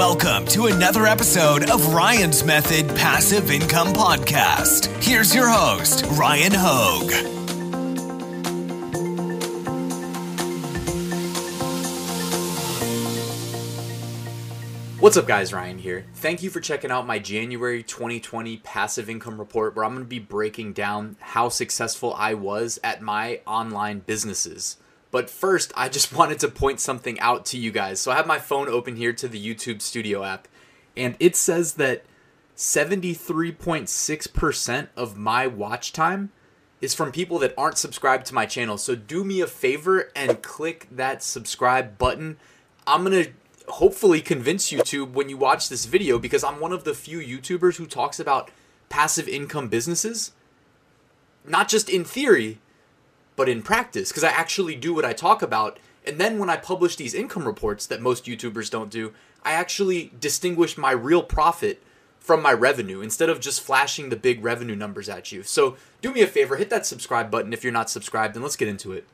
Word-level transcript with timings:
Welcome 0.00 0.46
to 0.46 0.64
another 0.64 1.04
episode 1.04 1.68
of 1.68 1.92
Ryan's 1.92 2.42
Method 2.42 2.88
Passive 2.96 3.50
Income 3.50 3.88
Podcast. 3.88 4.86
Here's 5.04 5.34
your 5.34 5.46
host, 5.46 6.06
Ryan 6.12 6.52
Hogue. 6.54 7.12
What's 15.00 15.18
up, 15.18 15.26
guys? 15.26 15.52
Ryan 15.52 15.76
here. 15.76 16.06
Thank 16.14 16.42
you 16.42 16.48
for 16.48 16.60
checking 16.60 16.90
out 16.90 17.06
my 17.06 17.18
January 17.18 17.82
2020 17.82 18.56
passive 18.56 19.10
income 19.10 19.38
report, 19.38 19.76
where 19.76 19.84
I'm 19.84 19.92
going 19.92 20.04
to 20.04 20.08
be 20.08 20.18
breaking 20.18 20.72
down 20.72 21.16
how 21.20 21.50
successful 21.50 22.14
I 22.14 22.32
was 22.32 22.80
at 22.82 23.02
my 23.02 23.42
online 23.46 23.98
businesses. 23.98 24.78
But 25.10 25.30
first, 25.30 25.72
I 25.76 25.88
just 25.88 26.12
wanted 26.16 26.38
to 26.40 26.48
point 26.48 26.80
something 26.80 27.18
out 27.20 27.46
to 27.46 27.58
you 27.58 27.70
guys. 27.70 28.00
So 28.00 28.12
I 28.12 28.16
have 28.16 28.26
my 28.26 28.38
phone 28.38 28.68
open 28.68 28.96
here 28.96 29.12
to 29.12 29.28
the 29.28 29.42
YouTube 29.42 29.82
Studio 29.82 30.24
app, 30.24 30.48
and 30.96 31.16
it 31.20 31.36
says 31.36 31.74
that 31.74 32.04
73.6% 32.56 34.88
of 34.96 35.16
my 35.16 35.46
watch 35.46 35.92
time 35.92 36.32
is 36.80 36.94
from 36.94 37.12
people 37.12 37.38
that 37.38 37.54
aren't 37.56 37.78
subscribed 37.78 38.26
to 38.26 38.34
my 38.34 38.46
channel. 38.46 38.78
So 38.78 38.94
do 38.94 39.24
me 39.24 39.40
a 39.40 39.46
favor 39.46 40.10
and 40.16 40.42
click 40.42 40.88
that 40.90 41.22
subscribe 41.22 41.98
button. 41.98 42.38
I'm 42.86 43.04
going 43.04 43.24
to 43.24 43.30
hopefully 43.70 44.20
convince 44.20 44.70
YouTube 44.70 45.12
when 45.12 45.28
you 45.28 45.36
watch 45.36 45.68
this 45.68 45.86
video 45.86 46.18
because 46.18 46.42
I'm 46.42 46.60
one 46.60 46.72
of 46.72 46.84
the 46.84 46.94
few 46.94 47.18
YouTubers 47.18 47.76
who 47.76 47.86
talks 47.86 48.18
about 48.18 48.50
passive 48.88 49.28
income 49.28 49.68
businesses. 49.68 50.32
Not 51.46 51.68
just 51.68 51.88
in 51.88 52.04
theory, 52.04 52.58
but 53.40 53.48
in 53.48 53.62
practice 53.62 54.10
because 54.10 54.22
I 54.22 54.28
actually 54.28 54.74
do 54.74 54.92
what 54.92 55.06
I 55.06 55.14
talk 55.14 55.40
about. 55.40 55.78
And 56.06 56.18
then 56.18 56.38
when 56.38 56.50
I 56.50 56.58
publish 56.58 56.96
these 56.96 57.14
income 57.14 57.46
reports 57.46 57.86
that 57.86 58.02
most 58.02 58.26
YouTubers 58.26 58.70
don't 58.70 58.90
do, 58.90 59.14
I 59.42 59.52
actually 59.52 60.12
distinguish 60.20 60.76
my 60.76 60.90
real 60.90 61.22
profit 61.22 61.82
from 62.18 62.42
my 62.42 62.52
revenue 62.52 63.00
instead 63.00 63.30
of 63.30 63.40
just 63.40 63.62
flashing 63.62 64.10
the 64.10 64.16
big 64.16 64.44
revenue 64.44 64.76
numbers 64.76 65.08
at 65.08 65.32
you. 65.32 65.42
So 65.42 65.78
do 66.02 66.12
me 66.12 66.20
a 66.20 66.26
favor, 66.26 66.56
hit 66.56 66.68
that 66.68 66.84
subscribe 66.84 67.30
button 67.30 67.54
if 67.54 67.64
you're 67.64 67.72
not 67.72 67.88
subscribed, 67.88 68.36
and 68.36 68.42
let's 68.42 68.56
get 68.56 68.68
into 68.68 68.92
it. 68.92 69.06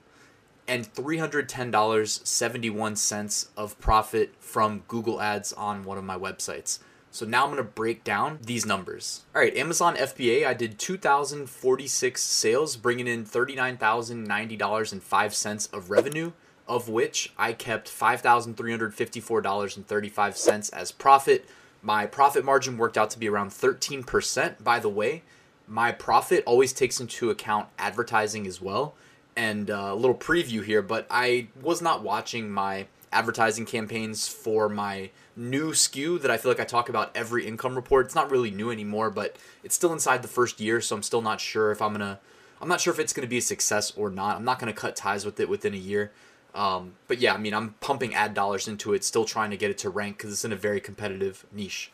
and 0.67 0.93
$310.71 0.93 3.47
of 3.55 3.79
profit 3.79 4.33
from 4.39 4.83
Google 4.87 5.21
Ads 5.21 5.53
on 5.53 5.83
one 5.83 5.97
of 5.97 6.03
my 6.03 6.17
websites. 6.17 6.79
So 7.11 7.25
now 7.25 7.45
I'm 7.45 7.51
to 7.57 7.63
break 7.63 8.03
down 8.03 8.39
these 8.41 8.65
numbers. 8.65 9.23
All 9.33 9.41
right, 9.41 9.55
Amazon 9.55 9.95
FBA, 9.95 10.45
I 10.45 10.53
did 10.53 10.77
2,046 10.77 12.21
sales, 12.21 12.75
bringing 12.75 13.07
in 13.07 13.23
$39,090.05 13.23 15.73
of 15.73 15.89
revenue, 15.89 16.33
of 16.67 16.89
which 16.89 17.31
I 17.37 17.53
kept 17.53 17.89
$5,354.35 17.89 20.73
as 20.73 20.91
profit. 20.91 21.45
My 21.81 22.05
profit 22.05 22.43
margin 22.43 22.77
worked 22.77 22.97
out 22.97 23.09
to 23.11 23.19
be 23.19 23.29
around 23.29 23.51
13%. 23.51 24.61
By 24.63 24.79
the 24.79 24.89
way, 24.89 25.23
my 25.67 25.91
profit 25.91 26.43
always 26.45 26.73
takes 26.73 26.99
into 26.99 27.29
account 27.29 27.69
advertising 27.77 28.47
as 28.47 28.61
well. 28.61 28.95
And 29.35 29.69
uh, 29.69 29.89
a 29.91 29.95
little 29.95 30.15
preview 30.15 30.63
here, 30.63 30.81
but 30.81 31.05
I 31.11 31.49
was 31.61 31.81
not 31.81 32.01
watching 32.01 32.49
my 32.49 32.87
advertising 33.11 33.65
campaigns 33.65 34.27
for 34.27 34.69
my 34.69 35.09
new 35.35 35.71
SKU 35.71 36.21
that 36.21 36.31
I 36.31 36.37
feel 36.37 36.51
like 36.51 36.59
I 36.59 36.65
talk 36.65 36.89
about 36.89 37.11
every 37.15 37.45
income 37.45 37.75
report. 37.75 38.05
It's 38.05 38.15
not 38.15 38.31
really 38.31 38.51
new 38.51 38.71
anymore, 38.71 39.09
but 39.09 39.35
it's 39.63 39.75
still 39.75 39.93
inside 39.93 40.21
the 40.21 40.27
first 40.27 40.59
year, 40.59 40.81
so 40.81 40.95
I'm 40.95 41.03
still 41.03 41.21
not 41.21 41.41
sure 41.41 41.71
if 41.71 41.81
I'm 41.81 41.91
gonna. 41.91 42.19
I'm 42.61 42.69
not 42.69 42.79
sure 42.79 42.93
if 42.93 42.99
it's 42.99 43.13
gonna 43.13 43.27
be 43.27 43.37
a 43.37 43.41
success 43.41 43.91
or 43.95 44.09
not. 44.09 44.37
I'm 44.37 44.45
not 44.45 44.59
gonna 44.59 44.73
cut 44.73 44.95
ties 44.95 45.25
with 45.25 45.39
it 45.39 45.49
within 45.49 45.73
a 45.73 45.77
year. 45.77 46.11
Um, 46.55 46.93
but 47.07 47.19
yeah, 47.19 47.33
I 47.33 47.37
mean, 47.37 47.53
I'm 47.53 47.75
pumping 47.81 48.15
ad 48.15 48.33
dollars 48.33 48.67
into 48.67 48.93
it, 48.93 49.03
still 49.03 49.25
trying 49.25 49.51
to 49.51 49.57
get 49.57 49.69
it 49.69 49.77
to 49.79 49.89
rank 49.89 50.17
because 50.17 50.31
it's 50.31 50.45
in 50.45 50.53
a 50.53 50.55
very 50.55 50.79
competitive 50.79 51.45
niche. 51.51 51.91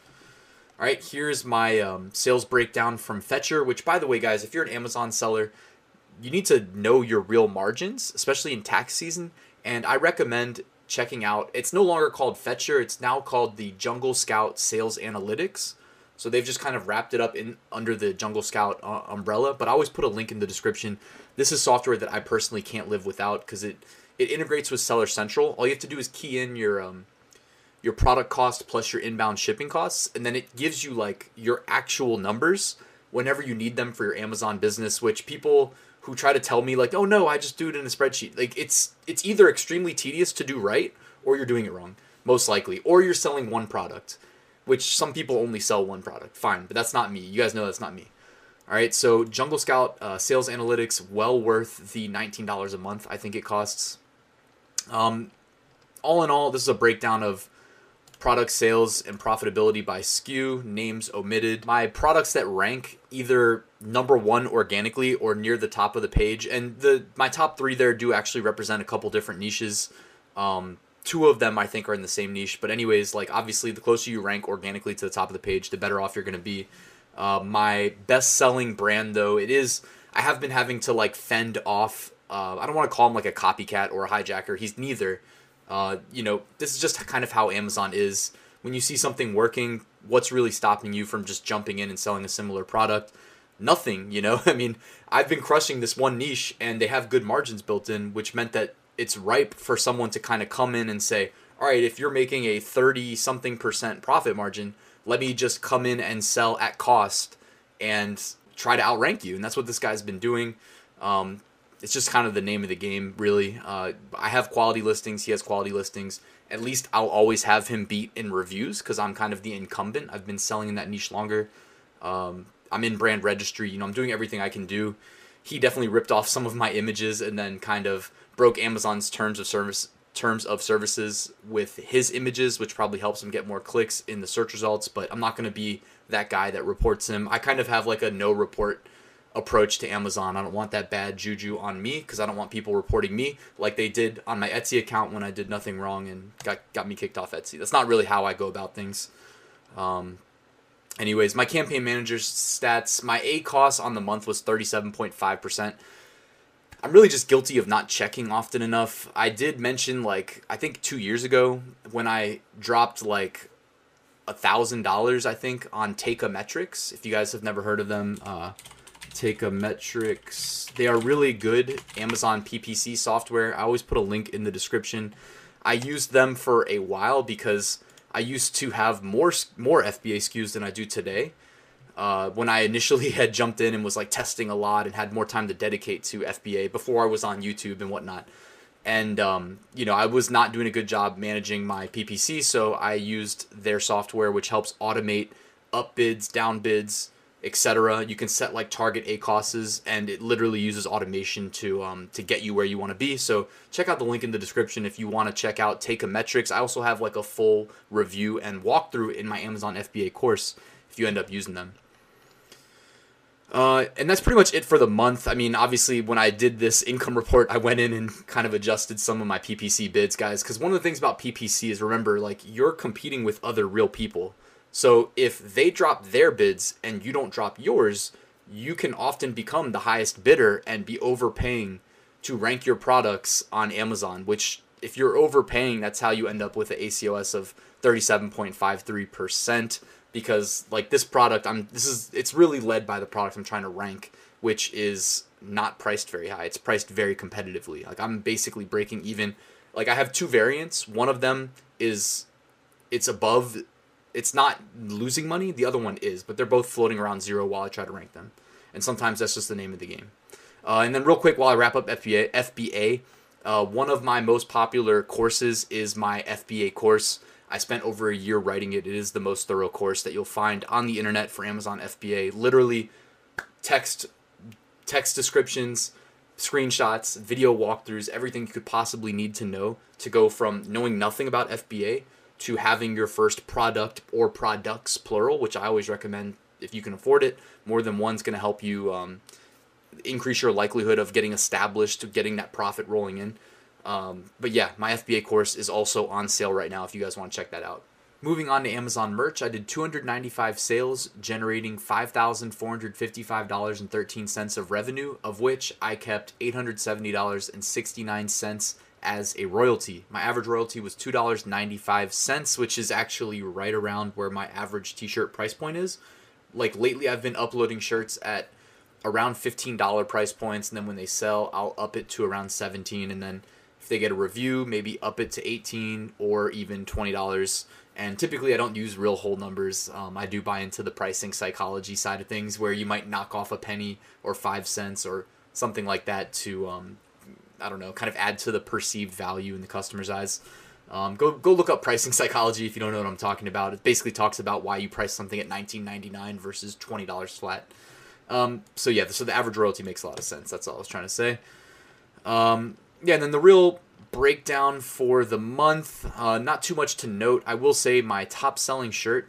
All 0.79 0.85
right, 0.85 1.03
here's 1.03 1.43
my 1.43 1.79
um, 1.79 2.11
sales 2.13 2.45
breakdown 2.45 2.97
from 2.97 3.21
Fetcher. 3.21 3.63
Which, 3.63 3.83
by 3.83 3.99
the 3.99 4.07
way, 4.07 4.19
guys, 4.19 4.43
if 4.43 4.53
you're 4.53 4.63
an 4.63 4.69
Amazon 4.69 5.11
seller, 5.11 5.51
you 6.21 6.29
need 6.29 6.45
to 6.45 6.67
know 6.75 7.01
your 7.01 7.19
real 7.19 7.47
margins, 7.47 8.11
especially 8.15 8.53
in 8.53 8.61
tax 8.61 8.93
season. 8.93 9.31
And 9.65 9.85
I 9.85 9.95
recommend 9.95 10.61
checking 10.87 11.23
out. 11.23 11.49
It's 11.53 11.73
no 11.73 11.83
longer 11.83 12.09
called 12.09 12.37
Fetcher. 12.37 12.79
It's 12.79 13.01
now 13.01 13.19
called 13.21 13.57
the 13.57 13.71
Jungle 13.77 14.13
Scout 14.13 14.59
Sales 14.59 14.97
Analytics. 14.97 15.75
So 16.17 16.29
they've 16.29 16.45
just 16.45 16.59
kind 16.59 16.75
of 16.75 16.87
wrapped 16.87 17.15
it 17.15 17.21
up 17.21 17.35
in 17.35 17.57
under 17.71 17.95
the 17.95 18.13
Jungle 18.13 18.43
Scout 18.43 18.79
uh, 18.83 19.01
umbrella. 19.07 19.55
But 19.55 19.67
I 19.67 19.71
always 19.71 19.89
put 19.89 20.05
a 20.05 20.07
link 20.07 20.31
in 20.31 20.39
the 20.39 20.45
description. 20.45 20.99
This 21.35 21.51
is 21.51 21.61
software 21.61 21.97
that 21.97 22.13
I 22.13 22.19
personally 22.19 22.61
can't 22.61 22.89
live 22.89 23.05
without 23.05 23.45
because 23.45 23.63
it 23.63 23.77
it 24.21 24.31
integrates 24.31 24.69
with 24.69 24.79
Seller 24.79 25.07
Central. 25.07 25.55
All 25.57 25.65
you 25.65 25.73
have 25.73 25.79
to 25.79 25.87
do 25.87 25.97
is 25.97 26.07
key 26.07 26.37
in 26.37 26.55
your 26.55 26.79
um, 26.79 27.07
your 27.81 27.93
product 27.93 28.29
cost 28.29 28.67
plus 28.67 28.93
your 28.93 29.01
inbound 29.01 29.39
shipping 29.39 29.67
costs, 29.67 30.11
and 30.13 30.23
then 30.23 30.35
it 30.35 30.55
gives 30.55 30.83
you 30.83 30.91
like 30.91 31.31
your 31.35 31.63
actual 31.67 32.17
numbers 32.17 32.75
whenever 33.09 33.41
you 33.41 33.55
need 33.55 33.75
them 33.75 33.91
for 33.91 34.05
your 34.05 34.15
Amazon 34.15 34.59
business. 34.59 35.01
Which 35.01 35.25
people 35.25 35.73
who 36.01 36.13
try 36.13 36.33
to 36.33 36.39
tell 36.39 36.61
me 36.61 36.75
like, 36.75 36.93
oh 36.93 37.05
no, 37.05 37.27
I 37.27 37.39
just 37.39 37.57
do 37.57 37.69
it 37.69 37.75
in 37.75 37.85
a 37.85 37.89
spreadsheet. 37.89 38.37
Like 38.37 38.55
it's 38.55 38.93
it's 39.07 39.25
either 39.25 39.49
extremely 39.49 39.95
tedious 39.95 40.31
to 40.33 40.43
do 40.43 40.59
right, 40.59 40.93
or 41.25 41.35
you're 41.35 41.47
doing 41.47 41.65
it 41.65 41.73
wrong, 41.73 41.95
most 42.23 42.47
likely, 42.47 42.77
or 42.79 43.01
you're 43.01 43.15
selling 43.15 43.49
one 43.49 43.65
product, 43.65 44.19
which 44.65 44.95
some 44.95 45.13
people 45.13 45.37
only 45.37 45.59
sell 45.59 45.83
one 45.83 46.03
product. 46.03 46.37
Fine, 46.37 46.67
but 46.67 46.75
that's 46.75 46.93
not 46.93 47.11
me. 47.11 47.21
You 47.21 47.41
guys 47.41 47.55
know 47.55 47.65
that's 47.65 47.81
not 47.81 47.95
me. 47.95 48.11
All 48.67 48.75
right, 48.75 48.93
so 48.93 49.25
Jungle 49.25 49.57
Scout 49.57 49.97
uh, 49.99 50.17
Sales 50.17 50.47
Analytics, 50.47 51.09
well 51.09 51.41
worth 51.41 51.91
the 51.91 52.07
$19 52.07 52.73
a 52.73 52.77
month. 52.77 53.05
I 53.09 53.17
think 53.17 53.35
it 53.35 53.43
costs. 53.43 53.97
Um, 54.91 55.31
all 56.01 56.23
in 56.23 56.29
all, 56.29 56.51
this 56.51 56.63
is 56.63 56.67
a 56.67 56.73
breakdown 56.73 57.23
of 57.23 57.49
product 58.19 58.51
sales 58.51 59.01
and 59.01 59.19
profitability 59.19 59.83
by 59.83 59.99
SKU, 60.01 60.63
names 60.63 61.09
omitted. 61.13 61.65
My 61.65 61.87
products 61.87 62.33
that 62.33 62.45
rank 62.45 62.99
either 63.09 63.65
number 63.81 64.15
one 64.15 64.45
organically 64.45 65.15
or 65.15 65.33
near 65.33 65.57
the 65.57 65.67
top 65.67 65.95
of 65.95 66.03
the 66.03 66.07
page, 66.07 66.45
and 66.45 66.79
the 66.79 67.05
my 67.15 67.27
top 67.27 67.57
three 67.57 67.73
there 67.73 67.93
do 67.93 68.13
actually 68.13 68.41
represent 68.41 68.81
a 68.81 68.85
couple 68.85 69.09
different 69.09 69.39
niches. 69.39 69.91
Um, 70.37 70.77
two 71.03 71.27
of 71.27 71.39
them 71.39 71.57
I 71.57 71.65
think 71.65 71.89
are 71.89 71.95
in 71.95 72.03
the 72.03 72.07
same 72.07 72.31
niche, 72.31 72.59
but 72.61 72.69
anyways, 72.69 73.15
like 73.15 73.33
obviously 73.33 73.71
the 73.71 73.81
closer 73.81 74.11
you 74.11 74.21
rank 74.21 74.47
organically 74.47 74.93
to 74.95 75.05
the 75.05 75.11
top 75.11 75.29
of 75.29 75.33
the 75.33 75.39
page, 75.39 75.71
the 75.71 75.77
better 75.77 75.99
off 75.99 76.15
you're 76.15 76.23
going 76.23 76.33
to 76.33 76.39
be. 76.39 76.67
Uh, 77.17 77.41
my 77.43 77.93
best 78.07 78.35
selling 78.35 78.75
brand 78.75 79.15
though, 79.15 79.37
it 79.37 79.49
is 79.49 79.81
I 80.13 80.21
have 80.21 80.39
been 80.39 80.51
having 80.51 80.79
to 80.81 80.93
like 80.93 81.15
fend 81.15 81.57
off. 81.65 82.10
Uh, 82.31 82.57
I 82.59 82.65
don't 82.65 82.75
want 82.75 82.89
to 82.89 82.95
call 82.95 83.07
him 83.07 83.13
like 83.13 83.25
a 83.25 83.31
copycat 83.31 83.91
or 83.91 84.05
a 84.05 84.09
hijacker. 84.09 84.57
He's 84.57 84.77
neither. 84.77 85.21
Uh, 85.69 85.97
you 86.13 86.23
know, 86.23 86.41
this 86.57 86.73
is 86.73 86.79
just 86.79 87.05
kind 87.05 87.23
of 87.23 87.33
how 87.33 87.51
Amazon 87.51 87.91
is. 87.93 88.31
When 88.61 88.73
you 88.73 88.79
see 88.79 88.95
something 88.95 89.33
working, 89.33 89.81
what's 90.07 90.31
really 90.31 90.51
stopping 90.51 90.93
you 90.93 91.05
from 91.05 91.25
just 91.25 91.43
jumping 91.43 91.79
in 91.79 91.89
and 91.89 91.99
selling 91.99 92.23
a 92.23 92.29
similar 92.29 92.63
product? 92.63 93.11
Nothing, 93.59 94.11
you 94.11 94.21
know? 94.21 94.41
I 94.45 94.53
mean, 94.53 94.77
I've 95.09 95.27
been 95.27 95.41
crushing 95.41 95.81
this 95.81 95.97
one 95.97 96.17
niche 96.17 96.55
and 96.59 96.79
they 96.79 96.87
have 96.87 97.09
good 97.09 97.23
margins 97.23 97.61
built 97.61 97.89
in, 97.89 98.13
which 98.13 98.33
meant 98.33 98.53
that 98.53 98.75
it's 98.97 99.17
ripe 99.17 99.53
for 99.53 99.75
someone 99.75 100.09
to 100.11 100.19
kind 100.19 100.41
of 100.41 100.49
come 100.49 100.73
in 100.73 100.89
and 100.89 101.03
say, 101.03 101.31
all 101.59 101.67
right, 101.67 101.83
if 101.83 101.99
you're 101.99 102.11
making 102.11 102.45
a 102.45 102.59
30 102.59 103.15
something 103.15 103.57
percent 103.57 104.01
profit 104.01 104.35
margin, 104.35 104.73
let 105.05 105.19
me 105.19 105.33
just 105.33 105.61
come 105.61 105.85
in 105.85 105.99
and 105.99 106.23
sell 106.23 106.57
at 106.59 106.77
cost 106.77 107.35
and 107.79 108.23
try 108.55 108.75
to 108.75 108.83
outrank 108.83 109.23
you. 109.23 109.35
And 109.35 109.43
that's 109.43 109.57
what 109.57 109.65
this 109.65 109.79
guy's 109.79 110.01
been 110.01 110.19
doing. 110.19 110.55
Um, 111.01 111.41
it's 111.81 111.93
just 111.93 112.11
kind 112.11 112.27
of 112.27 112.33
the 112.33 112.41
name 112.41 112.63
of 112.63 112.69
the 112.69 112.75
game, 112.75 113.15
really. 113.17 113.59
Uh, 113.65 113.93
I 114.17 114.29
have 114.29 114.51
quality 114.51 114.81
listings. 114.81 115.25
He 115.25 115.31
has 115.31 115.41
quality 115.41 115.71
listings. 115.71 116.21
At 116.49 116.61
least 116.61 116.87
I'll 116.93 117.07
always 117.07 117.43
have 117.43 117.69
him 117.69 117.85
beat 117.85 118.11
in 118.15 118.31
reviews 118.31 118.79
because 118.79 118.99
I'm 118.99 119.15
kind 119.15 119.33
of 119.33 119.41
the 119.41 119.53
incumbent. 119.53 120.09
I've 120.11 120.25
been 120.25 120.37
selling 120.37 120.69
in 120.69 120.75
that 120.75 120.89
niche 120.89 121.11
longer. 121.11 121.49
Um, 122.01 122.47
I'm 122.71 122.83
in 122.83 122.97
brand 122.97 123.23
registry. 123.23 123.69
You 123.69 123.79
know, 123.79 123.85
I'm 123.85 123.93
doing 123.93 124.11
everything 124.11 124.41
I 124.41 124.49
can 124.49 124.65
do. 124.65 124.95
He 125.41 125.57
definitely 125.57 125.87
ripped 125.87 126.11
off 126.11 126.27
some 126.27 126.45
of 126.45 126.55
my 126.55 126.71
images 126.71 127.19
and 127.19 127.37
then 127.37 127.57
kind 127.57 127.87
of 127.87 128.11
broke 128.35 128.59
Amazon's 128.59 129.09
terms 129.09 129.39
of 129.39 129.47
service 129.47 129.89
terms 130.13 130.43
of 130.45 130.61
services 130.61 131.31
with 131.47 131.77
his 131.77 132.11
images, 132.11 132.59
which 132.59 132.75
probably 132.75 132.99
helps 132.99 133.23
him 133.23 133.31
get 133.31 133.47
more 133.47 133.61
clicks 133.61 134.03
in 134.07 134.19
the 134.19 134.27
search 134.27 134.51
results. 134.53 134.87
But 134.87 135.11
I'm 135.11 135.21
not 135.21 135.35
going 135.35 135.49
to 135.49 135.55
be 135.55 135.81
that 136.09 136.29
guy 136.29 136.51
that 136.51 136.65
reports 136.65 137.09
him. 137.09 137.27
I 137.31 137.39
kind 137.39 137.59
of 137.59 137.69
have 137.69 137.87
like 137.87 138.01
a 138.01 138.11
no 138.11 138.31
report 138.31 138.85
approach 139.33 139.79
to 139.79 139.87
Amazon. 139.87 140.35
I 140.35 140.41
don't 140.41 140.53
want 140.53 140.71
that 140.71 140.89
bad 140.89 141.17
juju 141.17 141.57
on 141.57 141.81
me 141.81 141.99
because 141.99 142.19
I 142.19 142.25
don't 142.25 142.35
want 142.35 142.51
people 142.51 142.75
reporting 142.75 143.15
me 143.15 143.37
like 143.57 143.77
they 143.77 143.89
did 143.89 144.21
on 144.27 144.39
my 144.39 144.49
Etsy 144.49 144.77
account 144.77 145.13
when 145.13 145.23
I 145.23 145.31
did 145.31 145.49
nothing 145.49 145.79
wrong 145.79 146.09
and 146.09 146.31
got 146.43 146.59
got 146.73 146.87
me 146.87 146.95
kicked 146.95 147.17
off 147.17 147.31
Etsy. 147.31 147.57
That's 147.57 147.73
not 147.73 147.87
really 147.87 148.05
how 148.05 148.25
I 148.25 148.33
go 148.33 148.47
about 148.47 148.75
things. 148.75 149.09
Um, 149.77 150.17
anyways, 150.99 151.33
my 151.33 151.45
campaign 151.45 151.83
manager's 151.83 152.27
stats, 152.27 153.03
my 153.03 153.19
ACOS 153.19 153.83
on 153.83 153.93
the 153.93 154.01
month 154.01 154.27
was 154.27 154.41
37.5%. 154.41 155.73
I'm 156.83 156.91
really 156.91 157.09
just 157.09 157.27
guilty 157.27 157.57
of 157.57 157.67
not 157.67 157.87
checking 157.87 158.31
often 158.31 158.61
enough. 158.61 159.09
I 159.15 159.29
did 159.29 159.59
mention 159.59 160.03
like 160.03 160.43
I 160.49 160.57
think 160.57 160.81
two 160.81 160.97
years 160.97 161.23
ago 161.23 161.61
when 161.91 162.07
I 162.07 162.41
dropped 162.59 163.05
like 163.05 163.49
a 164.27 164.33
thousand 164.33 164.81
dollars 164.81 165.25
I 165.25 165.35
think 165.35 165.67
on 165.71 165.95
Teikametrics. 165.95 166.91
If 166.91 167.05
you 167.05 167.11
guys 167.11 167.31
have 167.31 167.43
never 167.43 167.61
heard 167.61 167.79
of 167.79 167.87
them, 167.87 168.17
uh, 168.23 168.53
Teikametrics. 169.13 170.73
They 170.73 170.87
are 170.87 170.97
really 170.97 171.33
good 171.33 171.81
Amazon 171.97 172.43
PPC 172.43 172.97
software. 172.97 173.57
I 173.57 173.63
always 173.63 173.81
put 173.81 173.97
a 173.97 174.01
link 174.01 174.29
in 174.29 174.43
the 174.43 174.51
description. 174.51 175.13
I 175.63 175.73
used 175.73 176.11
them 176.11 176.35
for 176.35 176.67
a 176.69 176.79
while 176.79 177.23
because 177.23 177.83
I 178.11 178.19
used 178.19 178.55
to 178.55 178.71
have 178.71 179.03
more 179.03 179.31
more 179.57 179.83
FBA 179.83 180.17
SKUs 180.17 180.53
than 180.53 180.63
I 180.63 180.71
do 180.71 180.85
today. 180.85 181.33
Uh, 181.95 182.29
when 182.29 182.49
I 182.49 182.61
initially 182.61 183.09
had 183.21 183.33
jumped 183.33 183.61
in 183.61 183.73
and 183.73 183.83
was 183.83 183.95
like 183.95 184.09
testing 184.09 184.49
a 184.49 184.55
lot 184.55 184.85
and 184.85 184.95
had 184.95 185.13
more 185.13 185.25
time 185.25 185.47
to 185.47 185.53
dedicate 185.53 186.03
to 186.05 186.21
FBA 186.21 186.71
before 186.71 187.03
I 187.03 187.07
was 187.07 187.23
on 187.23 187.41
YouTube 187.41 187.81
and 187.81 187.89
whatnot. 187.89 188.27
And 188.83 189.19
um, 189.19 189.59
you 189.75 189.85
know, 189.85 189.93
I 189.93 190.07
was 190.07 190.31
not 190.31 190.51
doing 190.51 190.67
a 190.67 190.71
good 190.71 190.87
job 190.87 191.17
managing 191.17 191.65
my 191.65 191.87
PPC, 191.87 192.43
so 192.43 192.73
I 192.73 192.95
used 192.95 193.51
their 193.51 193.79
software, 193.79 194.31
which 194.31 194.49
helps 194.49 194.73
automate 194.81 195.29
up 195.71 195.95
bids, 195.95 196.27
down 196.27 196.59
bids, 196.59 197.11
etc. 197.43 198.03
You 198.05 198.15
can 198.15 198.27
set 198.27 198.53
like 198.53 198.69
target 198.69 199.05
ACOSs, 199.05 199.81
and 199.85 200.09
it 200.09 200.21
literally 200.21 200.59
uses 200.59 200.85
automation 200.85 201.49
to 201.51 201.83
um, 201.83 202.09
to 202.13 202.21
get 202.21 202.41
you 202.41 202.53
where 202.53 202.65
you 202.65 202.77
want 202.77 202.91
to 202.91 202.95
be. 202.95 203.17
So 203.17 203.47
check 203.71 203.89
out 203.89 203.99
the 203.99 204.05
link 204.05 204.23
in 204.23 204.31
the 204.31 204.39
description 204.39 204.85
if 204.85 204.99
you 204.99 205.07
want 205.07 205.29
to 205.29 205.33
check 205.33 205.59
out 205.59 205.81
Teikametrics. 205.81 206.51
I 206.51 206.59
also 206.59 206.81
have 206.81 207.01
like 207.01 207.15
a 207.15 207.23
full 207.23 207.69
review 207.89 208.39
and 208.39 208.63
walkthrough 208.63 209.15
in 209.15 209.27
my 209.27 209.39
Amazon 209.39 209.75
FBA 209.75 210.13
course 210.13 210.55
if 210.89 210.99
you 210.99 211.07
end 211.07 211.17
up 211.17 211.31
using 211.31 211.53
them. 211.53 211.73
Uh, 213.51 213.85
and 213.97 214.09
that's 214.09 214.21
pretty 214.21 214.37
much 214.37 214.53
it 214.53 214.63
for 214.63 214.77
the 214.77 214.87
month. 214.87 215.27
I 215.27 215.33
mean, 215.33 215.55
obviously, 215.55 215.99
when 215.99 216.17
I 216.17 216.29
did 216.29 216.59
this 216.59 216.81
income 216.83 217.17
report, 217.17 217.49
I 217.49 217.57
went 217.57 217.81
in 217.81 217.91
and 217.91 218.09
kind 218.25 218.47
of 218.47 218.53
adjusted 218.53 218.97
some 218.99 219.19
of 219.19 219.27
my 219.27 219.39
PPC 219.39 219.91
bids, 219.91 220.15
guys. 220.15 220.41
Because 220.41 220.57
one 220.57 220.71
of 220.71 220.73
the 220.73 220.79
things 220.83 220.97
about 220.97 221.19
PPC 221.19 221.69
is 221.69 221.81
remember, 221.81 222.17
like, 222.19 222.39
you're 222.45 222.71
competing 222.71 223.25
with 223.25 223.43
other 223.43 223.67
real 223.67 223.89
people. 223.89 224.35
So 224.71 225.11
if 225.15 225.53
they 225.53 225.69
drop 225.69 226.07
their 226.07 226.31
bids 226.31 226.75
and 226.83 227.05
you 227.05 227.11
don't 227.11 227.33
drop 227.33 227.59
yours, 227.59 228.11
you 228.49 228.75
can 228.75 228.93
often 228.93 229.33
become 229.33 229.71
the 229.71 229.79
highest 229.79 230.23
bidder 230.23 230.63
and 230.65 230.85
be 230.85 230.99
overpaying 230.99 231.81
to 232.23 232.37
rank 232.37 232.65
your 232.65 232.75
products 232.75 233.43
on 233.51 233.71
Amazon, 233.71 234.25
which 234.25 234.61
if 234.81 234.97
you're 234.97 235.17
overpaying, 235.17 235.79
that's 235.81 235.99
how 235.99 236.11
you 236.11 236.27
end 236.27 236.41
up 236.41 236.55
with 236.55 236.71
an 236.71 236.79
ACOS 236.79 237.35
of 237.35 237.53
37.53% 237.81 239.79
because 240.11 240.65
like 240.69 240.89
this 240.89 241.03
product 241.03 241.47
I'm 241.47 241.67
this 241.71 241.85
is 241.85 242.11
it's 242.13 242.33
really 242.33 242.59
led 242.59 242.85
by 242.85 242.99
the 242.99 243.05
product 243.05 243.37
I'm 243.37 243.43
trying 243.43 243.63
to 243.63 243.69
rank, 243.69 244.11
which 244.41 244.73
is 244.73 245.23
not 245.41 245.79
priced 245.79 246.09
very 246.09 246.29
high. 246.29 246.45
It's 246.45 246.57
priced 246.57 246.89
very 246.89 247.15
competitively. 247.15 247.85
Like 247.85 247.99
I'm 247.99 248.19
basically 248.19 248.65
breaking 248.65 249.03
even 249.03 249.35
like 249.73 249.87
I 249.87 249.95
have 249.95 250.11
two 250.11 250.27
variants. 250.27 250.87
One 250.87 251.09
of 251.09 251.21
them 251.21 251.51
is 251.79 252.25
it's 252.89 253.07
above 253.07 253.57
it's 254.13 254.33
not 254.33 254.61
losing 254.79 255.27
money. 255.27 255.51
The 255.51 255.65
other 255.65 255.77
one 255.77 255.97
is, 255.97 256.23
but 256.23 256.37
they're 256.37 256.45
both 256.45 256.67
floating 256.67 256.99
around 256.99 257.21
zero 257.21 257.45
while 257.45 257.63
I 257.63 257.69
try 257.69 257.85
to 257.85 257.91
rank 257.91 258.13
them. 258.13 258.31
And 258.73 258.83
sometimes 258.83 259.19
that's 259.19 259.35
just 259.35 259.49
the 259.49 259.55
name 259.55 259.73
of 259.73 259.79
the 259.79 259.87
game. 259.87 260.11
Uh, 260.63 260.83
and 260.85 260.93
then 260.93 261.03
real 261.03 261.15
quick, 261.15 261.37
while 261.37 261.49
I 261.49 261.55
wrap 261.55 261.75
up 261.75 261.87
FBA, 261.87 262.31
FBA, 262.31 263.01
uh, 263.43 263.65
one 263.65 263.89
of 263.89 264.03
my 264.03 264.21
most 264.21 264.47
popular 264.47 265.01
courses 265.01 265.65
is 265.69 265.95
my 265.95 266.23
FBA 266.27 266.73
course. 266.73 267.19
I 267.49 267.57
spent 267.57 267.83
over 267.83 268.09
a 268.09 268.15
year 268.15 268.37
writing 268.37 268.73
it. 268.73 268.87
It 268.87 268.95
is 268.95 269.11
the 269.11 269.19
most 269.19 269.47
thorough 269.47 269.69
course 269.69 270.03
that 270.03 270.13
you'll 270.13 270.25
find 270.25 270.63
on 270.65 270.85
the 270.85 270.99
internet 270.99 271.31
for 271.31 271.43
Amazon 271.43 271.79
FBA. 271.79 272.33
Literally, 272.33 272.89
text, 273.61 274.05
text 274.85 275.15
descriptions, 275.15 275.91
screenshots, 276.37 277.19
video 277.19 277.55
walkthroughs, 277.55 278.07
everything 278.09 278.43
you 278.43 278.53
could 278.53 278.65
possibly 278.65 279.11
need 279.11 279.35
to 279.35 279.45
know 279.45 279.77
to 279.97 280.09
go 280.09 280.29
from 280.29 280.63
knowing 280.67 280.97
nothing 280.97 281.27
about 281.27 281.49
FBA 281.49 282.03
to 282.41 282.57
having 282.57 282.95
your 282.95 283.07
first 283.07 283.47
product 283.47 284.01
or 284.11 284.29
products 284.29 284.97
plural, 284.97 285.39
which 285.39 285.55
I 285.55 285.67
always 285.67 285.89
recommend 285.89 286.35
if 286.59 286.73
you 286.73 286.81
can 286.81 286.93
afford 286.93 287.23
it. 287.23 287.37
More 287.65 287.81
than 287.81 287.97
one's 287.97 288.23
going 288.23 288.33
to 288.33 288.39
help 288.39 288.63
you 288.63 288.93
um, 288.93 289.21
increase 290.03 290.41
your 290.41 290.51
likelihood 290.51 290.99
of 290.99 291.13
getting 291.13 291.33
established, 291.33 292.11
getting 292.13 292.35
that 292.37 292.51
profit 292.51 292.87
rolling 292.87 293.17
in. 293.17 293.37
Um, 293.85 294.25
but 294.39 294.51
yeah, 294.51 294.71
my 294.77 294.93
FBA 294.93 295.25
course 295.25 295.55
is 295.55 295.69
also 295.69 296.07
on 296.07 296.27
sale 296.27 296.53
right 296.53 296.69
now 296.69 296.83
if 296.83 296.93
you 296.93 297.01
guys 297.01 297.17
want 297.17 297.31
to 297.31 297.35
check 297.35 297.51
that 297.51 297.63
out. 297.63 297.83
Moving 298.23 298.49
on 298.49 298.63
to 298.65 298.69
Amazon 298.69 299.15
merch, 299.15 299.41
I 299.41 299.49
did 299.49 299.67
295 299.67 300.59
sales, 300.59 301.09
generating 301.19 301.79
$5,455.13 301.79 304.57
of 304.59 304.69
revenue, 304.69 305.17
of 305.23 305.41
which 305.41 305.73
I 305.81 305.95
kept 305.95 306.37
$870.69 306.39 308.75
as 309.03 309.35
a 309.37 309.45
royalty. 309.45 310.05
My 310.09 310.21
average 310.21 310.47
royalty 310.47 310.79
was 310.79 310.95
$2.95, 310.95 312.57
which 312.57 312.77
is 312.77 312.91
actually 312.91 313.41
right 313.41 313.73
around 313.73 314.13
where 314.15 314.29
my 314.29 314.47
average 314.47 314.95
t 314.95 315.07
shirt 315.07 315.33
price 315.33 315.53
point 315.53 315.77
is. 315.77 315.97
Like 316.53 316.77
lately, 316.77 317.07
I've 317.07 317.21
been 317.21 317.35
uploading 317.35 317.79
shirts 317.79 318.19
at 318.21 318.49
around 319.03 319.35
$15 319.35 320.07
price 320.07 320.33
points, 320.33 320.69
and 320.69 320.77
then 320.77 320.85
when 320.85 320.95
they 320.95 321.05
sell, 321.05 321.49
I'll 321.53 321.73
up 321.77 321.95
it 321.95 322.09
to 322.09 322.25
around 322.25 322.51
17 322.51 323.09
and 323.09 323.21
then 323.21 323.43
if 323.81 323.89
they 323.89 323.97
get 323.97 324.11
a 324.11 324.15
review, 324.15 324.63
maybe 324.63 325.01
up 325.01 325.19
it 325.19 325.31
to 325.31 325.47
18 325.47 326.13
or 326.19 326.51
even 326.51 326.85
$20. 326.85 327.65
And 327.95 328.17
typically, 328.17 328.53
I 328.53 328.57
don't 328.57 328.75
use 328.75 328.95
real 328.95 329.15
whole 329.15 329.37
numbers. 329.37 329.89
Um, 329.93 330.17
I 330.17 330.27
do 330.27 330.41
buy 330.41 330.59
into 330.59 330.83
the 330.83 330.91
pricing 330.91 331.33
psychology 331.33 331.95
side 331.95 332.21
of 332.21 332.27
things 332.27 332.59
where 332.59 332.71
you 332.71 332.85
might 332.85 333.09
knock 333.09 333.33
off 333.33 333.51
a 333.51 333.57
penny 333.57 333.99
or 334.21 334.35
five 334.35 334.67
cents 334.67 335.03
or 335.05 335.25
something 335.51 335.85
like 335.85 336.05
that 336.05 336.31
to 336.31 336.69
um, 336.69 336.97
I 337.61 337.69
don't 337.69 337.79
know, 337.79 337.91
kind 337.93 338.09
of 338.09 338.15
add 338.15 338.37
to 338.39 338.51
the 338.51 338.59
perceived 338.59 339.13
value 339.13 339.55
in 339.55 339.61
the 339.61 339.67
customer's 339.67 340.09
eyes. 340.09 340.41
Um, 340.89 341.15
go 341.15 341.31
go 341.31 341.53
look 341.53 341.69
up 341.69 341.81
pricing 341.81 342.11
psychology 342.19 342.65
if 342.65 342.75
you 342.75 342.79
don't 342.79 342.91
know 342.91 342.99
what 342.99 343.07
I'm 343.07 343.17
talking 343.17 343.47
about. 343.47 343.73
It 343.73 343.83
basically 343.83 344.11
talks 344.11 344.39
about 344.39 344.63
why 344.63 344.77
you 344.77 344.89
price 344.89 345.13
something 345.13 345.39
at 345.39 345.49
19.99 345.49 346.37
versus 346.37 346.75
twenty 346.75 347.05
dollars 347.05 347.37
flat. 347.37 347.65
Um, 348.29 348.63
so 348.75 348.89
yeah, 348.89 349.07
so 349.07 349.25
the 349.25 349.33
average 349.33 349.57
royalty 349.57 349.83
makes 349.83 350.03
a 350.03 350.07
lot 350.07 350.17
of 350.17 350.25
sense. 350.25 350.49
That's 350.49 350.67
all 350.67 350.75
I 350.75 350.79
was 350.79 350.87
trying 350.87 351.03
to 351.03 351.09
say. 351.09 351.39
Um, 352.25 352.77
yeah, 353.03 353.15
and 353.15 353.23
then 353.23 353.31
the 353.31 353.39
real 353.39 353.79
breakdown 354.11 354.81
for 354.81 355.25
the 355.25 355.37
month. 355.37 356.09
Uh, 356.17 356.37
not 356.37 356.61
too 356.61 356.75
much 356.75 356.97
to 356.97 357.07
note. 357.07 357.43
I 357.45 357.55
will 357.55 357.73
say 357.73 358.01
my 358.01 358.25
top 358.25 358.59
selling 358.59 358.91
shirt 358.91 359.27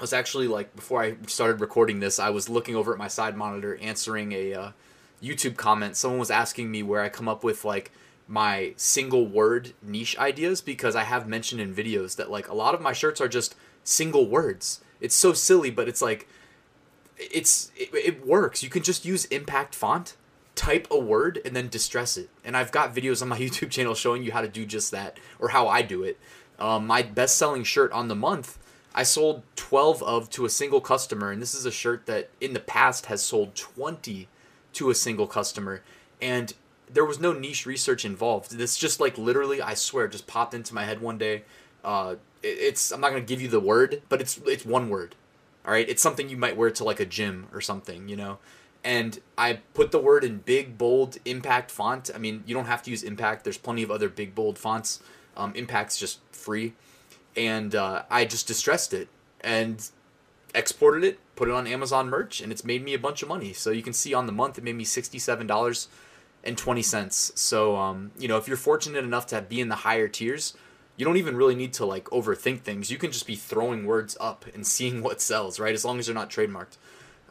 was 0.00 0.12
actually 0.12 0.48
like 0.48 0.74
before 0.76 1.02
I 1.02 1.16
started 1.26 1.60
recording 1.60 2.00
this. 2.00 2.18
I 2.18 2.30
was 2.30 2.48
looking 2.48 2.76
over 2.76 2.92
at 2.92 2.98
my 2.98 3.08
side 3.08 3.36
monitor, 3.36 3.76
answering 3.80 4.32
a 4.32 4.54
uh, 4.54 4.70
YouTube 5.24 5.56
comment, 5.56 5.96
someone 5.96 6.20
was 6.20 6.30
asking 6.30 6.70
me 6.70 6.82
where 6.82 7.00
I 7.00 7.08
come 7.08 7.28
up 7.28 7.44
with 7.44 7.64
like 7.64 7.92
my 8.26 8.72
single 8.76 9.26
word 9.26 9.72
niche 9.82 10.16
ideas 10.18 10.60
because 10.60 10.96
I 10.96 11.04
have 11.04 11.28
mentioned 11.28 11.60
in 11.60 11.74
videos 11.74 12.16
that 12.16 12.30
like 12.30 12.48
a 12.48 12.54
lot 12.54 12.74
of 12.74 12.80
my 12.80 12.92
shirts 12.92 13.20
are 13.20 13.28
just 13.28 13.54
single 13.82 14.28
words. 14.28 14.80
It's 15.00 15.14
so 15.14 15.32
silly, 15.32 15.70
but 15.70 15.88
it's 15.88 16.02
like 16.02 16.28
it's 17.16 17.70
it, 17.76 17.90
it 17.94 18.26
works. 18.26 18.62
You 18.62 18.70
can 18.70 18.82
just 18.82 19.04
use 19.04 19.24
impact 19.26 19.74
font, 19.74 20.16
type 20.54 20.86
a 20.90 20.98
word 20.98 21.40
and 21.44 21.54
then 21.54 21.68
distress 21.68 22.16
it. 22.16 22.30
And 22.44 22.56
I've 22.56 22.72
got 22.72 22.94
videos 22.94 23.22
on 23.22 23.28
my 23.28 23.38
YouTube 23.40 23.70
channel 23.70 23.94
showing 23.94 24.22
you 24.22 24.32
how 24.32 24.40
to 24.40 24.48
do 24.48 24.66
just 24.66 24.90
that 24.90 25.18
or 25.38 25.48
how 25.48 25.68
I 25.68 25.82
do 25.82 26.02
it. 26.02 26.18
Um, 26.58 26.86
my 26.86 27.02
best 27.02 27.36
selling 27.36 27.64
shirt 27.64 27.90
on 27.92 28.08
the 28.08 28.14
month 28.14 28.58
I 28.94 29.02
sold 29.02 29.42
12 29.56 30.02
of 30.04 30.30
to 30.30 30.44
a 30.44 30.50
single 30.50 30.80
customer, 30.80 31.32
and 31.32 31.42
this 31.42 31.54
is 31.54 31.66
a 31.66 31.72
shirt 31.72 32.06
that 32.06 32.30
in 32.40 32.52
the 32.52 32.60
past 32.60 33.06
has 33.06 33.24
sold 33.24 33.56
20 33.56 34.28
to 34.74 34.90
a 34.90 34.94
single 34.94 35.26
customer 35.26 35.82
and 36.20 36.54
there 36.92 37.04
was 37.04 37.18
no 37.18 37.32
niche 37.32 37.66
research 37.66 38.04
involved. 38.04 38.56
This 38.56 38.76
just 38.76 39.00
like 39.00 39.18
literally 39.18 39.60
i 39.62 39.74
swear 39.74 40.08
just 40.08 40.26
popped 40.26 40.54
into 40.54 40.74
my 40.74 40.84
head 40.84 41.00
one 41.00 41.18
day 41.18 41.44
uh, 41.84 42.16
it, 42.42 42.46
it's 42.46 42.90
i'm 42.92 43.00
not 43.00 43.10
to 43.10 43.20
give 43.20 43.40
you 43.40 43.48
the 43.48 43.60
word 43.60 44.02
but 44.08 44.20
it's 44.20 44.38
it's 44.46 44.64
one 44.64 44.88
word 44.88 45.14
all 45.66 45.72
right? 45.72 45.88
It's 45.88 46.02
something 46.02 46.28
you 46.28 46.36
might 46.36 46.58
wear 46.58 46.70
to 46.70 46.84
like 46.84 47.00
a 47.00 47.06
gym 47.06 47.46
or 47.52 47.60
something 47.60 48.08
you 48.08 48.16
know? 48.16 48.38
And 48.82 49.18
i 49.38 49.60
put 49.72 49.92
the 49.92 49.98
word 49.98 50.24
in 50.24 50.38
big 50.38 50.76
bold 50.76 51.18
impact 51.24 51.70
font. 51.70 52.10
I 52.14 52.18
mean 52.18 52.42
you 52.46 52.54
don't 52.54 52.66
have 52.66 52.82
to 52.84 52.90
use 52.90 53.02
impact. 53.02 53.44
There's 53.44 53.58
plenty 53.58 53.82
of 53.82 53.90
other 53.90 54.08
big 54.08 54.34
bold 54.34 54.58
fonts. 54.58 55.00
Um, 55.36 55.52
impact's 55.54 55.98
just 55.98 56.20
free. 56.32 56.74
And 57.36 57.74
uh, 57.74 58.02
i 58.10 58.24
just 58.24 58.46
distressed 58.46 58.92
it. 58.94 59.08
And 59.40 59.90
exported 60.54 61.04
it, 61.04 61.18
put 61.36 61.48
it 61.48 61.54
on 61.54 61.66
Amazon 61.66 62.08
merch, 62.08 62.40
and 62.40 62.52
it's 62.52 62.64
made 62.64 62.84
me 62.84 62.94
a 62.94 62.98
bunch 62.98 63.22
of 63.22 63.28
money. 63.28 63.52
So 63.52 63.70
you 63.70 63.82
can 63.82 63.92
see 63.92 64.14
on 64.14 64.26
the 64.26 64.32
month 64.32 64.58
it 64.58 64.64
made 64.64 64.76
me 64.76 64.84
sixty-seven 64.84 65.46
dollars 65.46 65.88
and 66.42 66.56
twenty 66.56 66.82
cents. 66.82 67.32
So 67.34 67.76
um, 67.76 68.12
you 68.18 68.28
know, 68.28 68.36
if 68.36 68.48
you're 68.48 68.56
fortunate 68.56 69.04
enough 69.04 69.26
to 69.28 69.42
be 69.42 69.60
in 69.60 69.68
the 69.68 69.76
higher 69.76 70.08
tiers, 70.08 70.54
you 70.96 71.04
don't 71.04 71.16
even 71.16 71.36
really 71.36 71.54
need 71.54 71.72
to 71.74 71.84
like 71.84 72.04
overthink 72.06 72.60
things. 72.60 72.90
You 72.90 72.98
can 72.98 73.10
just 73.10 73.26
be 73.26 73.34
throwing 73.34 73.84
words 73.84 74.16
up 74.20 74.44
and 74.54 74.66
seeing 74.74 75.02
what 75.02 75.20
sells, 75.20 75.58
right? 75.58 75.74
As 75.74 75.84
long 75.84 75.98
as 75.98 76.06
they're 76.06 76.14
not 76.14 76.30
trademarked. 76.30 76.76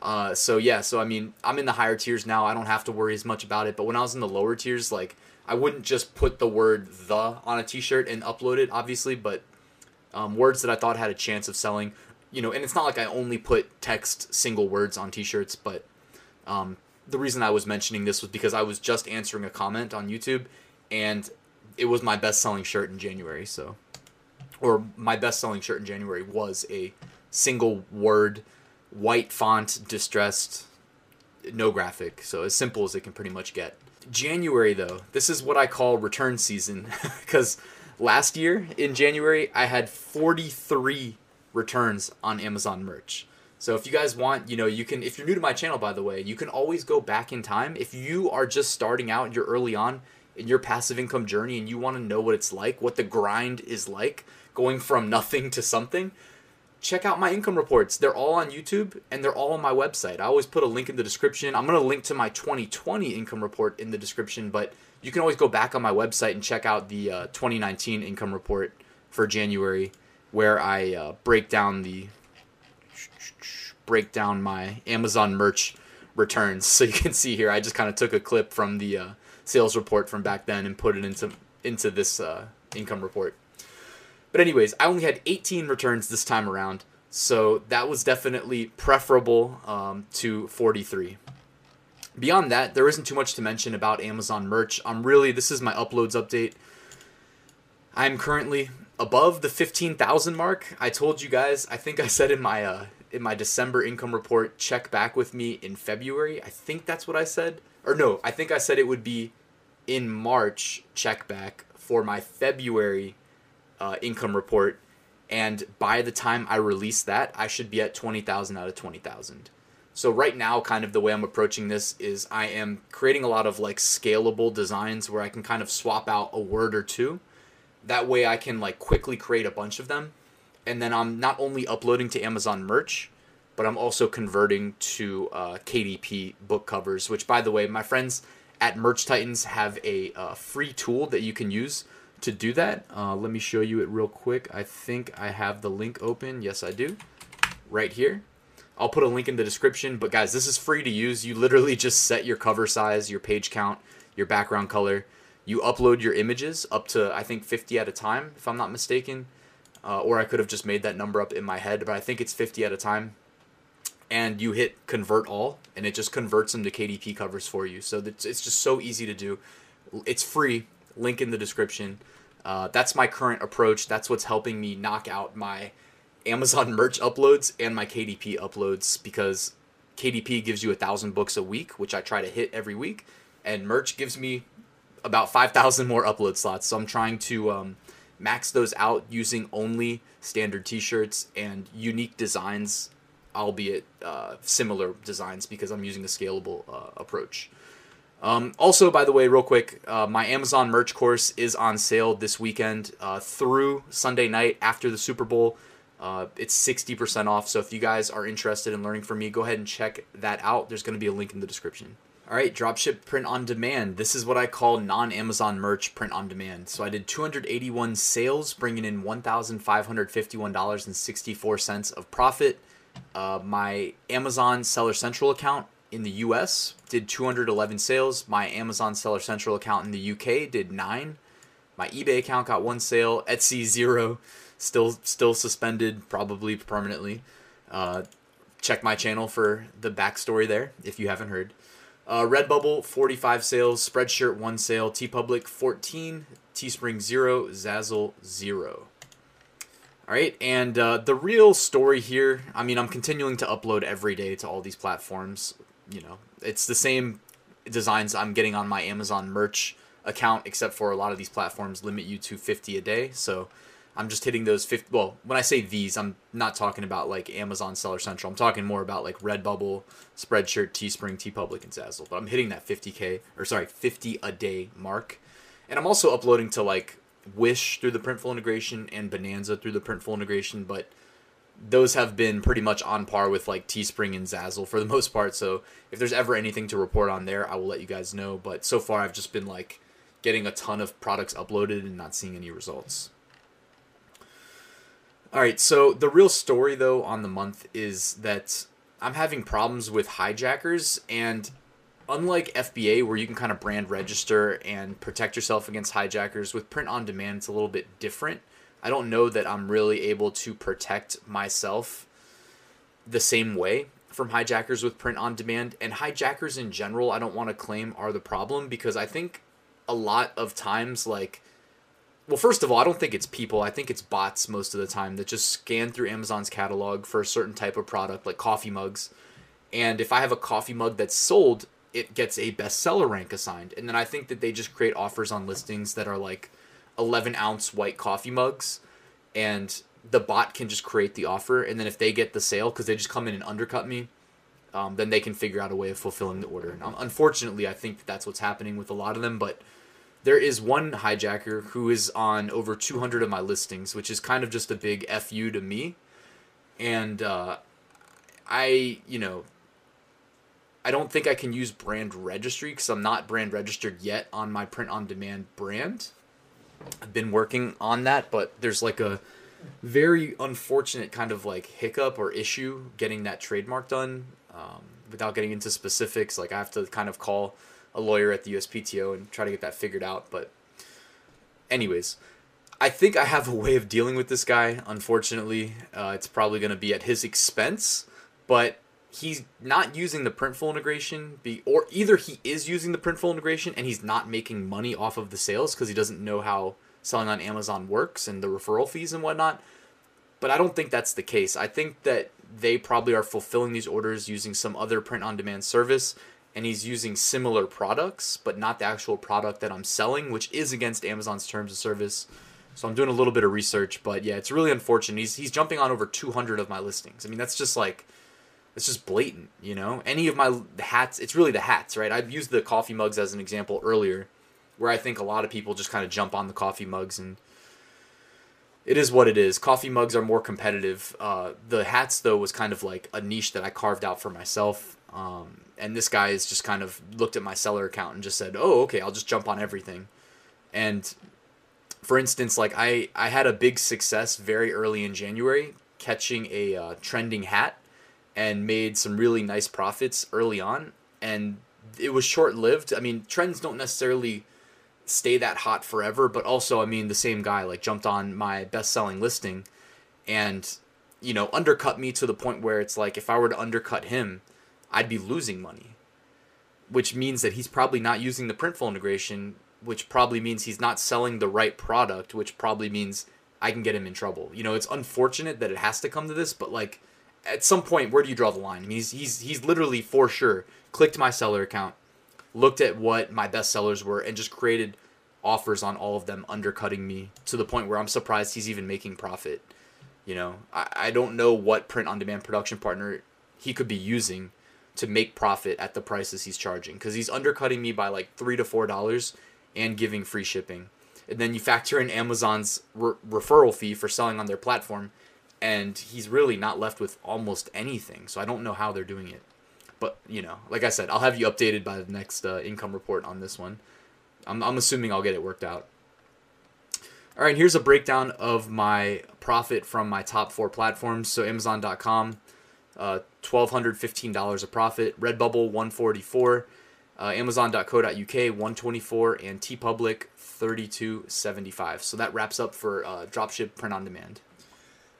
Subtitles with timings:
[0.02, 2.46] Uh, so yeah, so I mean, I'm in the higher tiers now.
[2.46, 3.78] I don't have to worry as much about it.
[3.78, 5.16] But when I was in the lower tiers, like
[5.48, 9.44] I wouldn't just put the word "the" on a T-shirt and upload it, obviously, but
[10.14, 11.94] um, words that I thought had a chance of selling
[12.34, 15.86] you know, and it's not like I only put text single words on T-shirts, but
[16.48, 19.94] um, the reason I was mentioning this was because I was just answering a comment
[19.94, 20.46] on YouTube,
[20.92, 21.30] and
[21.78, 23.46] it was my best selling shirt in January.
[23.46, 23.76] So,
[24.60, 26.94] or my best selling shirt in January was a
[27.30, 28.42] single word,
[28.90, 30.66] white font, distressed,
[31.54, 32.24] no graphic.
[32.24, 33.78] So as simple as it can pretty much get.
[34.12, 36.88] January though, this is what I call return season
[37.22, 37.58] because
[38.00, 41.18] last year in January I had 43
[41.54, 43.28] returns on Amazon merch.
[43.60, 45.78] So if you guys want, you know, you can if you're new to my channel
[45.78, 47.78] by the way, you can always go back in time.
[47.78, 50.02] If you are just starting out you're early on
[50.36, 53.04] in your passive income journey and you want to know what it's like, what the
[53.04, 56.12] grind is like, going from nothing to something,
[56.82, 57.96] check out my income reports.
[57.96, 60.20] They're all on YouTube and they're all on my website.
[60.20, 61.56] I always put a link in the description.
[61.56, 65.22] I'm going to link to my 2020 income report in the description, but you can
[65.22, 68.74] always go back on my website and check out the uh, 2019 income report
[69.10, 69.92] for January
[70.34, 72.08] where I uh, break down the
[73.86, 75.76] break down my Amazon merch
[76.16, 76.66] returns.
[76.74, 79.08] So you can see here, I just kind of took a clip from the uh,
[79.46, 81.32] sales report from back then and put it into
[81.64, 83.36] into this uh, income report.
[84.32, 89.62] But anyways, I only had 18 returns this time around, so that was definitely preferable
[89.66, 91.18] um, to 43.
[92.18, 94.82] Beyond that, there isn't too much to mention about Amazon merch.
[94.84, 96.54] I'm really this is my uploads update.
[97.96, 98.72] I'm currently
[99.04, 100.78] above the 15,000 mark.
[100.80, 104.14] I told you guys, I think I said in my uh, in my December income
[104.14, 106.42] report, check back with me in February.
[106.42, 107.60] I think that's what I said.
[107.86, 109.34] Or no, I think I said it would be
[109.86, 113.16] in March, check back for my February
[113.78, 114.80] uh, income report.
[115.30, 119.50] And by the time I release that, I should be at 20,000 out of 20,000.
[119.94, 123.28] So right now, kind of the way I'm approaching this is I am creating a
[123.28, 126.84] lot of like scalable designs where I can kind of swap out a word or
[126.84, 127.20] two.
[127.86, 130.14] That way I can like quickly create a bunch of them
[130.66, 133.10] and then I'm not only uploading to Amazon merch,
[133.56, 137.10] but I'm also converting to uh, KDP book covers.
[137.10, 138.24] Which, by the way, my friends
[138.62, 141.86] at Merch Titans have a uh, free tool that you can use
[142.22, 142.86] to do that.
[142.96, 144.48] Uh, let me show you it real quick.
[144.54, 146.42] I think I have the link open.
[146.42, 146.96] Yes, I do.
[147.70, 148.24] Right here.
[148.78, 149.98] I'll put a link in the description.
[149.98, 151.26] But guys, this is free to use.
[151.26, 153.80] You literally just set your cover size, your page count,
[154.16, 155.06] your background color.
[155.46, 158.72] You upload your images up to I think 50 at a time, if I'm not
[158.72, 159.26] mistaken
[159.84, 162.00] uh, or I could have just made that number up in my head, but I
[162.00, 163.16] think it's 50 at a time.
[164.10, 167.82] And you hit convert all, and it just converts them to KDP covers for you.
[167.82, 169.40] So it's, it's just so easy to do.
[170.06, 170.68] It's free.
[170.96, 172.00] Link in the description.
[172.46, 173.88] Uh, that's my current approach.
[173.88, 175.72] That's what's helping me knock out my
[176.26, 179.54] Amazon merch uploads and my KDP uploads because
[179.98, 183.08] KDP gives you a thousand books a week, which I try to hit every week,
[183.44, 184.44] and merch gives me
[185.04, 186.68] about 5,000 more upload slots.
[186.68, 187.76] So I'm trying to um,
[188.20, 192.90] max those out using only standard t-shirts and unique designs
[193.36, 197.50] albeit uh, similar designs because i'm using a scalable uh, approach.
[198.22, 202.16] Um, also by the way real quick uh, my amazon merch course is on sale
[202.16, 205.58] this weekend uh, through sunday night after the super bowl.
[206.00, 209.44] Uh, it's 60% off so if you guys are interested in learning from me go
[209.44, 210.70] ahead and check that out.
[210.70, 211.98] There's going to be a link in the description
[212.30, 213.98] all right, dropship print on demand.
[213.98, 216.70] This is what I call non Amazon merch print on demand.
[216.70, 222.60] So I did 281 sales, bringing in $1,551.64 of profit.
[223.14, 228.26] Uh, my Amazon Seller Central account in the US did 211 sales.
[228.28, 231.18] My Amazon Seller Central account in the UK did nine.
[231.78, 233.24] My eBay account got one sale.
[233.24, 234.18] Etsy zero,
[234.58, 237.22] still still suspended, probably permanently.
[237.70, 238.04] Uh,
[238.62, 241.54] check my channel for the backstory there if you haven't heard.
[242.08, 243.90] Uh, Redbubble, 45 sales.
[243.90, 244.92] Spreadshirt, 1 sale.
[244.92, 246.26] TeePublic, 14.
[246.54, 247.48] Teespring, 0.
[247.50, 248.88] Zazzle, 0.
[250.06, 254.16] All right, and uh, the real story here, I mean, I'm continuing to upload every
[254.16, 255.54] day to all these platforms.
[255.90, 257.22] You know, it's the same
[257.70, 261.86] designs I'm getting on my Amazon merch account, except for a lot of these platforms
[261.86, 263.12] limit you to 50 a day.
[263.14, 263.48] So
[263.96, 264.88] I'm just hitting those 50.
[264.92, 268.32] Well, when I say these, I'm not talking about like Amazon Seller Central.
[268.32, 269.84] I'm talking more about like Redbubble,
[270.18, 272.10] Spreadshirt, Teespring, TeePublic, and Zazzle.
[272.10, 275.20] But I'm hitting that 50k or sorry, 50 a day mark,
[275.70, 276.98] and I'm also uploading to like
[277.36, 280.66] Wish through the Printful integration and Bonanza through the Printful integration.
[280.66, 280.90] But
[281.70, 285.14] those have been pretty much on par with like Teespring and Zazzle for the most
[285.14, 285.36] part.
[285.36, 288.38] So if there's ever anything to report on there, I will let you guys know.
[288.38, 289.80] But so far, I've just been like
[290.22, 293.12] getting a ton of products uploaded and not seeing any results.
[295.34, 298.68] All right, so the real story though on the month is that
[299.02, 301.50] I'm having problems with hijackers and
[302.08, 306.70] unlike FBA where you can kind of brand register and protect yourself against hijackers with
[306.70, 308.42] print on demand it's a little bit different.
[308.84, 312.06] I don't know that I'm really able to protect myself
[313.08, 313.88] the same way.
[314.10, 317.96] from hijackers with print on demand, and hijackers in general, I don't want to claim
[317.98, 319.42] are the problem because I think
[319.90, 321.42] a lot of times, like,
[322.28, 323.62] well, first of all, I don't think it's people.
[323.62, 327.20] I think it's bots most of the time that just scan through Amazon's catalog for
[327.20, 329.10] a certain type of product, like coffee mugs.
[329.74, 333.74] And if I have a coffee mug that's sold, it gets a bestseller rank assigned.
[333.76, 336.50] And then I think that they just create offers on listings that are like
[336.98, 338.80] 11 ounce white coffee mugs.
[339.36, 341.62] And the bot can just create the offer.
[341.62, 344.08] And then if they get the sale, because they just come in and undercut me,
[344.74, 346.72] um, then they can figure out a way of fulfilling the order.
[346.72, 349.38] And unfortunately, I think that that's what's happening with a lot of them.
[349.38, 349.62] But
[350.24, 354.44] there is one hijacker who is on over 200 of my listings, which is kind
[354.44, 355.96] of just a big fu to me.
[356.80, 357.58] And uh,
[358.48, 359.44] I, you know,
[360.86, 364.52] I don't think I can use brand registry because I'm not brand registered yet on
[364.52, 366.10] my print on demand brand.
[367.02, 369.20] I've been working on that, but there's like a
[369.82, 374.26] very unfortunate kind of like hiccup or issue getting that trademark done.
[374.54, 377.56] Um, without getting into specifics, like I have to kind of call
[377.96, 380.30] a lawyer at the USPTO and try to get that figured out.
[380.30, 380.52] But,
[381.70, 382.18] anyways,
[382.82, 384.82] I think I have a way of dealing with this guy.
[384.86, 388.06] Unfortunately, uh, it's probably going to be at his expense,
[388.48, 393.32] but he's not using the Printful integration, be or either he is using the Printful
[393.32, 396.76] integration and he's not making money off of the sales because he doesn't know how
[397.02, 399.62] selling on Amazon works and the referral fees and whatnot.
[400.40, 401.56] But I don't think that's the case.
[401.56, 405.64] I think that they probably are fulfilling these orders using some other print on demand
[405.64, 406.16] service
[406.56, 410.72] and he's using similar products but not the actual product that I'm selling, which is
[410.72, 412.28] against Amazon's terms of service.
[412.76, 415.20] So I'm doing a little bit of research, but yeah, it's really unfortunate.
[415.20, 417.26] He's he's jumping on over 200 of my listings.
[417.26, 418.06] I mean, that's just like
[418.76, 420.02] it's just blatant, you know.
[420.06, 422.12] Any of my hats, it's really the hats, right?
[422.12, 424.28] I've used the coffee mugs as an example earlier,
[424.78, 427.20] where I think a lot of people just kind of jump on the coffee mugs
[427.20, 427.38] and
[428.86, 429.60] it is what it is.
[429.60, 431.16] Coffee mugs are more competitive.
[431.20, 434.30] Uh, the hats though was kind of like a niche that I carved out for
[434.30, 434.98] myself.
[435.14, 438.38] Um, and this guy has just kind of looked at my seller account and just
[438.38, 440.08] said, "Oh, okay, I'll just jump on everything."
[440.74, 441.14] And
[442.02, 446.76] for instance, like I I had a big success very early in January catching a
[446.76, 447.78] uh, trending hat
[448.36, 451.58] and made some really nice profits early on and
[452.00, 452.94] it was short lived.
[452.94, 454.44] I mean, trends don't necessarily
[455.06, 458.66] stay that hot forever, but also, I mean, the same guy like jumped on my
[458.66, 459.66] best selling listing
[460.28, 460.78] and,
[461.22, 464.06] you know, undercut me to the point where it's like if I were to undercut
[464.06, 464.42] him,
[464.94, 465.96] I'd be losing money.
[466.90, 471.00] Which means that he's probably not using the Printful integration, which probably means he's not
[471.00, 473.26] selling the right product, which probably means
[473.62, 474.52] I can get him in trouble.
[474.54, 477.02] You know, it's unfortunate that it has to come to this, but like
[477.46, 478.84] at some point, where do you draw the line?
[478.84, 481.96] I mean, he's he's he's literally for sure clicked my seller account,
[482.54, 484.98] looked at what my best sellers were, and just created
[485.44, 488.88] offers on all of them, undercutting me to the point where I'm surprised he's even
[488.88, 489.62] making profit.
[490.26, 493.24] You know, I, I don't know what print on demand production partner
[493.58, 494.52] he could be using
[494.96, 498.56] to make profit at the prices he's charging because he's undercutting me by like three
[498.56, 499.36] to four dollars
[499.76, 500.90] and giving free shipping.
[501.28, 505.12] And then you factor in Amazon's re- referral fee for selling on their platform,
[505.62, 508.28] and he's really not left with almost anything.
[508.28, 509.42] So I don't know how they're doing it.
[510.00, 512.92] But, you know, like I said, I'll have you updated by the next uh, income
[512.92, 513.80] report on this one.
[514.46, 515.88] I'm, I'm assuming I'll get it worked out.
[517.38, 521.30] All right, here's a breakdown of my profit from my top four platforms.
[521.30, 522.38] So Amazon.com,
[522.98, 525.20] uh, $1,215 a profit.
[525.20, 526.66] Redbubble, 144
[527.20, 532.02] uh, Amazon.co.uk, 124 and TeePublic, 32.75.
[532.02, 534.42] So that wraps up for uh, dropship print on demand.